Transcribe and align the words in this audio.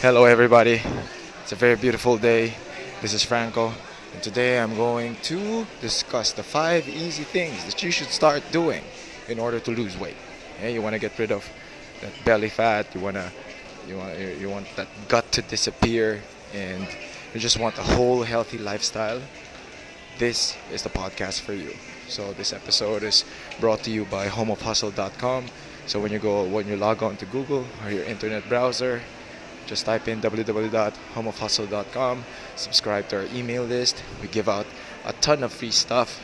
Hello, 0.00 0.26
everybody. 0.26 0.80
It's 1.42 1.50
a 1.50 1.56
very 1.56 1.74
beautiful 1.74 2.18
day. 2.18 2.54
This 3.02 3.12
is 3.12 3.24
Franco, 3.24 3.72
and 4.14 4.22
today 4.22 4.60
I'm 4.60 4.76
going 4.76 5.16
to 5.22 5.66
discuss 5.80 6.30
the 6.30 6.44
five 6.44 6.88
easy 6.88 7.24
things 7.24 7.64
that 7.64 7.82
you 7.82 7.90
should 7.90 8.06
start 8.06 8.44
doing 8.52 8.84
in 9.26 9.40
order 9.40 9.58
to 9.58 9.72
lose 9.72 9.98
weight. 9.98 10.14
Yeah, 10.62 10.68
you 10.68 10.82
want 10.82 10.92
to 10.92 11.00
get 11.00 11.18
rid 11.18 11.32
of 11.32 11.44
that 12.00 12.12
belly 12.24 12.48
fat. 12.48 12.94
You 12.94 13.00
want 13.00 13.16
to, 13.16 13.32
you 13.88 13.96
want, 13.96 14.16
you 14.38 14.48
want 14.48 14.68
that 14.76 14.86
gut 15.08 15.32
to 15.32 15.42
disappear, 15.42 16.22
and 16.54 16.86
you 17.34 17.40
just 17.40 17.58
want 17.58 17.76
a 17.76 17.82
whole 17.82 18.22
healthy 18.22 18.58
lifestyle. 18.58 19.20
This 20.16 20.56
is 20.72 20.84
the 20.84 20.90
podcast 20.90 21.40
for 21.40 21.54
you. 21.54 21.74
So 22.06 22.32
this 22.34 22.52
episode 22.52 23.02
is 23.02 23.24
brought 23.58 23.82
to 23.82 23.90
you 23.90 24.04
by 24.04 24.28
homeofhustle.com. 24.28 25.46
So 25.86 25.98
when 25.98 26.12
you 26.12 26.20
go, 26.20 26.44
when 26.44 26.68
you 26.68 26.76
log 26.76 27.02
on 27.02 27.16
to 27.16 27.26
Google 27.26 27.66
or 27.84 27.90
your 27.90 28.04
internet 28.04 28.48
browser, 28.48 29.02
just 29.68 29.84
type 29.84 30.08
in 30.08 30.20
www.homeofhustle.com. 30.20 32.24
Subscribe 32.56 33.06
to 33.08 33.18
our 33.18 33.26
email 33.34 33.62
list. 33.62 34.02
We 34.22 34.28
give 34.28 34.48
out 34.48 34.66
a 35.04 35.12
ton 35.12 35.44
of 35.44 35.52
free 35.52 35.70
stuff. 35.70 36.20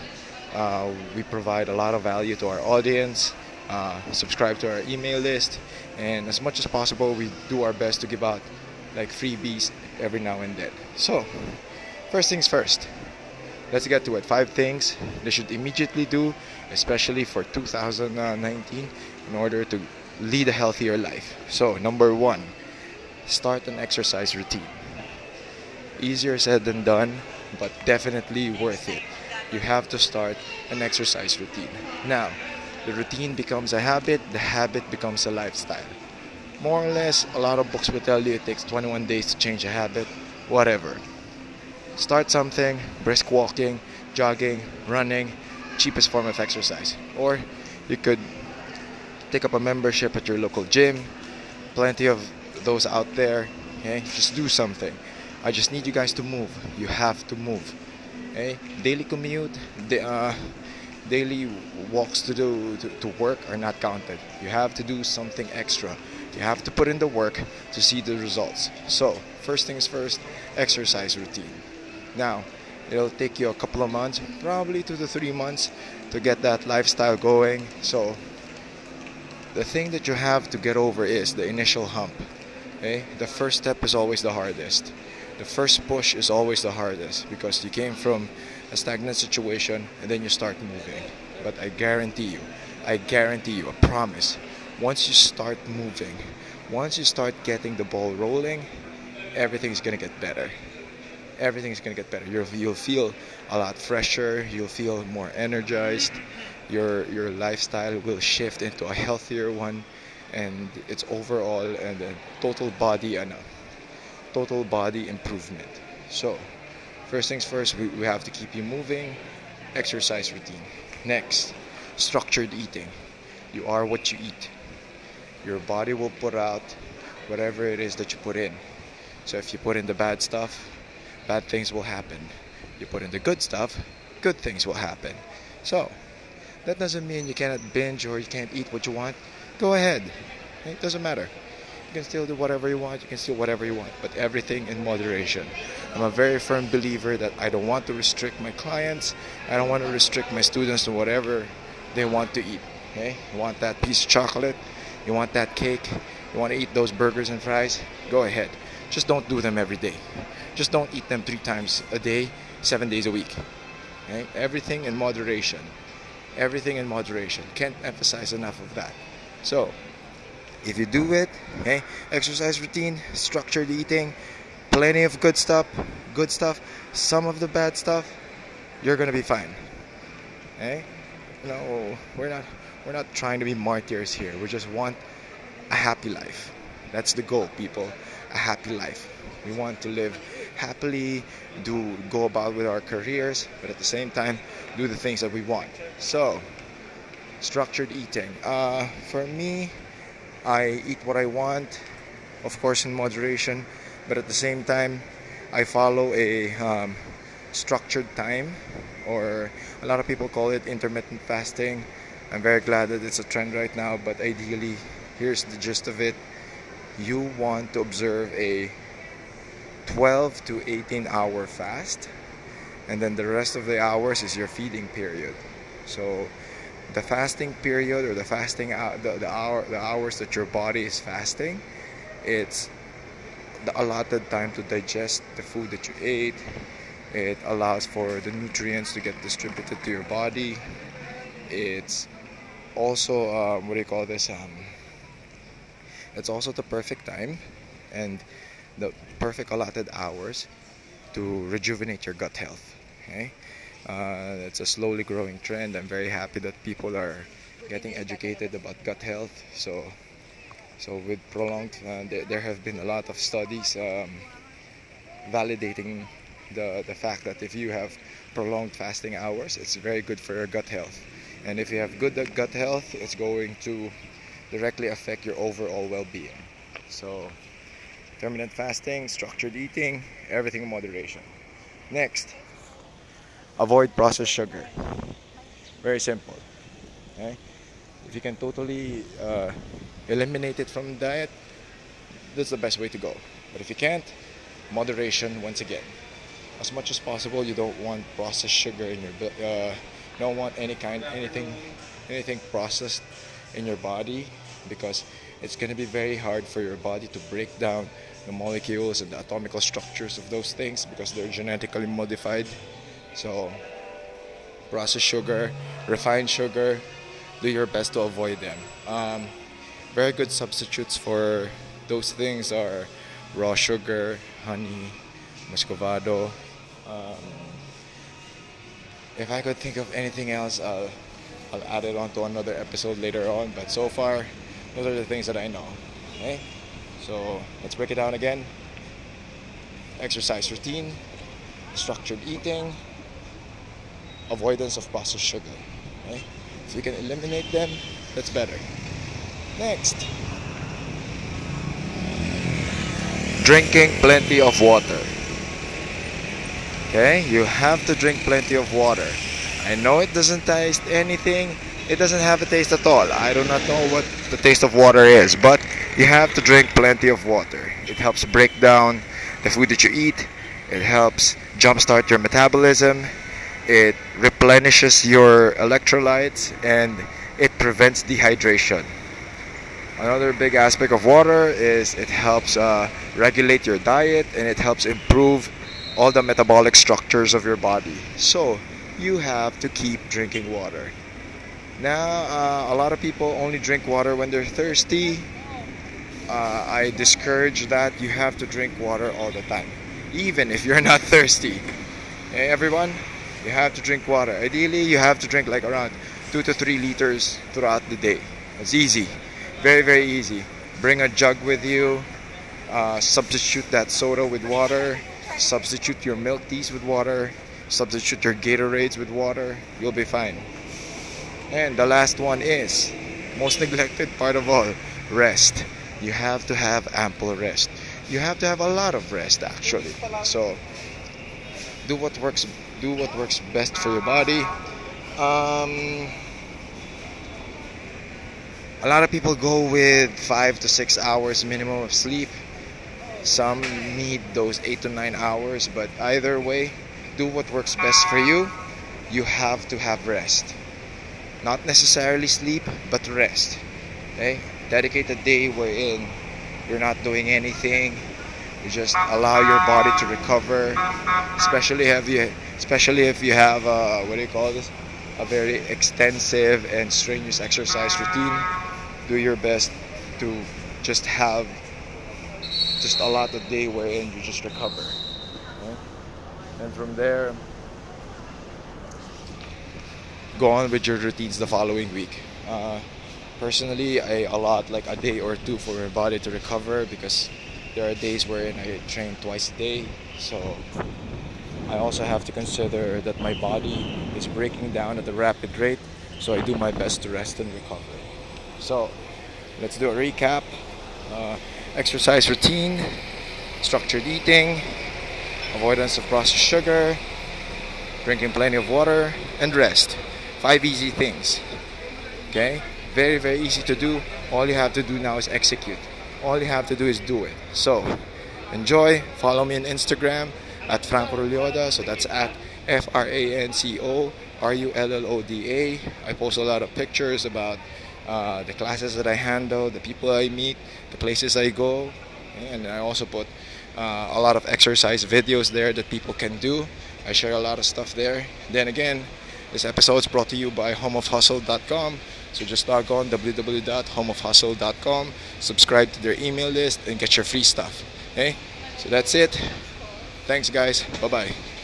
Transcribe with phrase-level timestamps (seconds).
[0.55, 3.35] Uh, we provide a lot of value to our audience.
[3.69, 5.59] Uh, subscribe to our email list,
[5.99, 8.41] and as much as possible, we do our best to give out
[8.95, 10.71] like freebies every now and then.
[10.97, 11.25] So,
[12.11, 12.87] first things first.
[13.73, 14.25] Let's get to it.
[14.25, 16.35] Five things they should immediately do,
[16.71, 18.89] especially for 2019,
[19.31, 19.81] in order to
[20.21, 21.35] lead a healthier life.
[21.49, 22.43] So, number one
[23.27, 24.67] start an exercise routine.
[26.01, 27.19] Easier said than done,
[27.59, 29.03] but definitely worth it.
[29.53, 30.37] You have to start
[30.71, 31.69] an exercise routine.
[32.07, 32.31] Now,
[32.87, 35.87] the routine becomes a habit, the habit becomes a lifestyle.
[36.61, 39.39] More or less, a lot of books will tell you it takes 21 days to
[39.39, 40.07] change a habit,
[40.49, 40.97] whatever.
[41.97, 43.81] Start something, brisk walking,
[44.15, 45.31] jogging, running,
[45.79, 46.97] cheapest form of exercise.
[47.19, 47.39] Or
[47.89, 48.19] you could
[49.31, 51.05] take up a membership at your local gym.
[51.75, 52.21] Plenty of
[52.65, 53.49] those out there,
[53.81, 54.01] okay?
[54.01, 54.95] Just do something.
[55.45, 56.51] I just need you guys to move.
[56.79, 57.75] You have to move.
[58.33, 58.59] Okay?
[58.83, 60.35] Daily commute, the, uh,
[61.09, 61.51] daily
[61.93, 64.19] walks to do to, to work are not counted.
[64.43, 65.97] You have to do something extra.
[66.35, 67.41] You have to put in the work
[67.73, 68.71] to see the results.
[68.89, 69.13] So,
[69.43, 70.21] first things first,
[70.57, 71.55] exercise routine.
[72.17, 72.45] Now,
[72.91, 75.71] it'll take you a couple of months, probably two to three months,
[76.11, 77.67] to get that lifestyle going.
[77.83, 78.17] So,
[79.55, 82.15] the thing that you have to get over is the initial hump.
[82.79, 83.05] Okay?
[83.19, 84.93] The first step is always the hardest.
[85.39, 88.29] The first push is always the hardest because you came from
[88.71, 91.03] a stagnant situation and then you start moving.
[91.43, 92.41] But I guarantee you,
[92.87, 94.39] I guarantee you, I promise,
[94.81, 96.15] once you start moving,
[96.71, 98.65] once you start getting the ball rolling,
[99.35, 100.51] everything is gonna get better.
[101.39, 102.27] Everything is gonna get better.
[102.27, 103.13] You'll, you'll feel
[103.51, 104.47] a lot fresher.
[104.51, 106.13] You'll feel more energized.
[106.71, 109.85] Your your lifestyle will shift into a healthier one
[110.35, 113.33] and it's overall and a total body and
[114.33, 115.69] total body improvement.
[116.11, 116.37] So,
[117.07, 119.15] first things first, we, we have to keep you moving.
[119.77, 120.61] Exercise routine.
[121.05, 121.55] Next,
[121.97, 122.89] structured eating.
[123.53, 124.51] You are what you eat.
[125.47, 126.63] Your body will put out
[127.29, 128.53] whatever it is that you put in.
[129.25, 130.69] So if you put in the bad stuff,
[131.29, 132.19] bad things will happen.
[132.81, 133.79] You put in the good stuff,
[134.21, 135.15] good things will happen.
[135.63, 135.91] So,
[136.65, 139.15] that doesn't mean you cannot binge or you can't eat what you want
[139.59, 140.03] go ahead.
[140.65, 141.29] It doesn't matter.
[141.89, 144.67] You can still do whatever you want, you can still whatever you want, but everything
[144.67, 145.47] in moderation.
[145.95, 149.15] I'm a very firm believer that I don't want to restrict my clients,
[149.49, 151.47] I don't want to restrict my students to whatever
[151.95, 152.61] they want to eat.
[152.93, 153.17] Okay?
[153.33, 154.57] You want that piece of chocolate,
[155.07, 155.89] you want that cake,
[156.33, 158.51] you want to eat those burgers and fries, go ahead.
[158.91, 159.95] Just don't do them every day.
[160.55, 162.31] Just don't eat them three times a day,
[162.63, 163.35] seven days a week.
[164.05, 164.27] Okay?
[164.35, 165.61] Everything in moderation.
[166.37, 167.45] Everything in moderation.
[167.55, 168.93] Can't emphasize enough of that.
[169.45, 169.71] So,
[170.65, 171.29] if you do it,
[171.61, 174.15] okay, exercise routine, structured eating,
[174.71, 175.67] plenty of good stuff,
[176.15, 176.63] good stuff,
[176.95, 178.11] some of the bad stuff,
[178.83, 179.55] you're gonna be fine.
[180.57, 180.83] Okay?
[181.45, 182.45] No, we're not
[182.87, 184.33] we're not trying to be martyrs here.
[184.39, 184.97] We just want
[185.71, 186.51] a happy life.
[186.91, 187.91] That's the goal, people.
[188.33, 189.11] A happy life.
[189.45, 190.19] We want to live
[190.57, 191.23] happily,
[191.65, 194.39] do go about with our careers, but at the same time
[194.79, 195.69] do the things that we want.
[195.99, 196.41] So
[197.45, 198.31] structured eating.
[198.43, 199.71] Uh, for me,
[200.45, 201.81] I eat what I want,
[202.43, 203.67] of course, in moderation,
[204.09, 205.03] but at the same time,
[205.53, 206.97] I follow a um,
[207.53, 208.55] structured time,
[209.07, 209.51] or
[209.83, 211.85] a lot of people call it intermittent fasting.
[212.33, 214.77] I'm very glad that it's a trend right now, but ideally,
[215.19, 216.15] here's the gist of it
[216.99, 218.71] you want to observe a
[219.87, 222.09] 12 to 18 hour fast,
[222.89, 225.35] and then the rest of the hours is your feeding period.
[225.87, 226.29] So,
[226.95, 230.85] the fasting period or the fasting hour, the, the hour the hours that your body
[230.85, 231.61] is fasting
[232.25, 232.69] it's
[233.65, 236.35] the allotted time to digest the food that you ate.
[237.13, 240.57] It allows for the nutrients to get distributed to your body.
[241.51, 242.09] It's
[242.77, 244.51] also um, what do you call this um,
[246.15, 247.39] it's also the perfect time
[247.93, 248.23] and
[248.79, 250.47] the perfect allotted hours
[251.15, 253.33] to rejuvenate your gut health okay
[253.89, 255.77] uh, it's a slowly growing trend.
[255.77, 257.27] I'm very happy that people are
[257.69, 259.45] getting educated about gut health.
[259.55, 259.93] So
[260.79, 264.11] So with prolonged, uh, there, there have been a lot of studies um,
[265.31, 266.07] validating
[266.53, 267.97] the the fact that if you have
[268.35, 270.97] prolonged fasting hours, it's very good for your gut health.
[271.45, 273.91] And if you have good gut health, it's going to
[274.51, 276.39] directly affect your overall well-being.
[276.89, 277.31] So
[278.15, 281.23] intermittent fasting, structured eating, everything in moderation.
[281.91, 282.35] Next,
[283.59, 284.69] avoid processed sugar.
[285.83, 286.35] Very simple.
[287.15, 287.37] Okay?
[288.07, 289.53] If you can totally uh,
[290.09, 291.31] eliminate it from diet,
[292.37, 293.15] that's the best way to go.
[293.53, 294.05] But if you can't,
[294.73, 295.85] moderation once again.
[296.61, 299.13] As much as possible, you don't want processed sugar in your
[299.43, 299.75] uh,
[300.19, 301.53] don't want any kind anything
[302.09, 303.03] anything processed
[303.55, 304.27] in your body
[304.69, 305.05] because
[305.43, 307.89] it's going to be very hard for your body to break down
[308.27, 312.47] the molecules and the atomical structures of those things because they're genetically modified.
[313.15, 313.53] So,
[314.71, 315.53] processed sugar,
[315.89, 316.81] refined sugar,
[317.41, 318.59] do your best to avoid them.
[318.89, 319.27] Um,
[319.95, 321.49] very good substitutes for
[321.87, 322.87] those things are
[323.37, 324.91] raw sugar, honey,
[325.51, 326.31] muscovado.
[326.89, 327.23] Um,
[329.17, 330.91] if I could think of anything else, I'll,
[331.53, 333.53] I'll add it on to another episode later on.
[333.55, 334.27] But so far,
[334.75, 335.67] those are the things that I know.
[336.17, 336.41] Okay?
[337.01, 338.45] So let's break it down again.
[340.01, 340.93] Exercise routine,
[341.75, 342.75] structured eating,
[344.31, 345.45] avoidance of processed sugar.
[346.07, 346.23] Okay?
[346.67, 347.71] If you can eliminate them,
[348.15, 348.57] that's better.
[349.59, 350.07] Next.
[353.45, 354.99] Drinking plenty of water.
[356.89, 359.07] Okay, you have to drink plenty of water.
[359.65, 361.57] I know it doesn't taste anything,
[361.89, 363.11] it doesn't have a taste at all.
[363.13, 365.61] I do not know what the taste of water is, but
[365.97, 367.73] you have to drink plenty of water.
[367.87, 369.03] It helps break down
[369.43, 370.27] the food that you eat,
[370.71, 373.05] it helps jumpstart your metabolism,
[373.69, 376.97] it replenishes your electrolytes, and
[377.39, 378.85] it prevents dehydration.
[379.99, 384.87] Another big aspect of water is it helps uh, regulate your diet and it helps
[384.87, 385.49] improve
[385.97, 387.97] all the metabolic structures of your body.
[388.17, 388.59] So
[388.99, 390.91] you have to keep drinking water.
[391.81, 395.19] Now, uh, a lot of people only drink water when they're thirsty.
[396.29, 398.01] Uh, I discourage that.
[398.01, 399.69] You have to drink water all the time,
[400.13, 401.61] even if you're not thirsty.
[402.31, 402.93] Hey, everyone,
[403.45, 404.33] you have to drink water.
[404.33, 405.93] Ideally, you have to drink like around
[406.33, 408.21] two to three liters throughout the day.
[408.61, 409.07] It's easy.
[409.63, 410.45] Very, very easy.
[410.81, 412.03] Bring a jug with you.
[412.71, 414.99] Uh, substitute that soda with water.
[415.39, 417.31] Substitute your milk teas with water.
[417.69, 419.57] Substitute your Gatorades with water.
[419.81, 420.37] You'll be fine.
[421.51, 422.93] And the last one is
[423.39, 424.75] most neglected part of all
[425.11, 425.65] rest.
[426.01, 427.71] You have to have ample rest.
[428.09, 429.93] You have to have a lot of rest actually.
[430.25, 430.57] So
[431.89, 432.47] do what works
[432.85, 434.45] do what works best for your body.
[435.17, 435.73] Um,
[438.85, 442.29] a lot of people go with five to six hours minimum of sleep.
[443.23, 443.63] Some
[443.97, 446.73] need those eight to nine hours, but either way,
[447.17, 448.51] do what works best for you.
[449.11, 450.55] You have to have rest.
[451.43, 453.59] Not necessarily sleep, but rest.
[454.13, 454.41] Okay?
[454.69, 456.07] Dedicate a day wherein
[456.69, 457.97] you're not doing anything.
[458.65, 460.75] You just allow your body to recover.
[461.37, 464.71] Especially if you, especially if you have a, what do you call this?
[465.19, 468.33] A very extensive and strenuous exercise routine
[469.09, 469.71] do your best
[470.19, 470.43] to
[470.83, 471.47] just have
[472.81, 474.83] just a lot of day wherein you just recover.
[474.83, 475.77] Okay?
[476.61, 477.35] And from there,
[480.39, 482.21] go on with your routines the following week.
[482.49, 482.81] Uh,
[483.41, 487.29] personally, I allot like a day or two for my body to recover because
[487.75, 489.87] there are days wherein I train twice a day.
[490.19, 490.57] So
[491.69, 495.81] I also have to consider that my body is breaking down at a rapid rate.
[496.21, 497.83] So I do my best to rest and recover.
[498.61, 498.91] So
[499.61, 500.45] let's do a recap.
[501.13, 501.37] Uh,
[501.75, 502.81] exercise routine,
[503.61, 504.61] structured eating,
[505.55, 506.97] avoidance of processed sugar,
[508.05, 509.99] drinking plenty of water, and rest.
[510.41, 511.41] Five easy things.
[512.31, 512.63] Okay?
[512.95, 514.01] Very, very easy to do.
[514.31, 515.79] All you have to do now is execute.
[516.25, 517.35] All you have to do is do it.
[517.53, 517.85] So,
[518.53, 519.03] enjoy.
[519.19, 520.31] Follow me on Instagram
[520.69, 521.71] at Franco Rulloda.
[521.71, 522.35] So that's at
[522.67, 525.81] F R A N C O R U L L O D A.
[526.07, 527.59] I post a lot of pictures about
[528.07, 530.57] uh, the classes that I handle, the people I meet,
[530.91, 531.91] the places I go,
[532.51, 533.27] and I also put
[533.77, 536.67] uh, a lot of exercise videos there that people can do.
[537.07, 538.27] I share a lot of stuff there.
[538.51, 539.05] Then again,
[539.53, 541.99] this episode is brought to you by homeofhustle.com.
[542.35, 547.83] So just log on www.homeofhustle.com, subscribe to their email list, and get your free stuff.
[548.13, 548.37] Okay?
[548.79, 549.41] So that's it.
[550.27, 550.83] Thanks, guys.
[551.01, 551.33] Bye bye.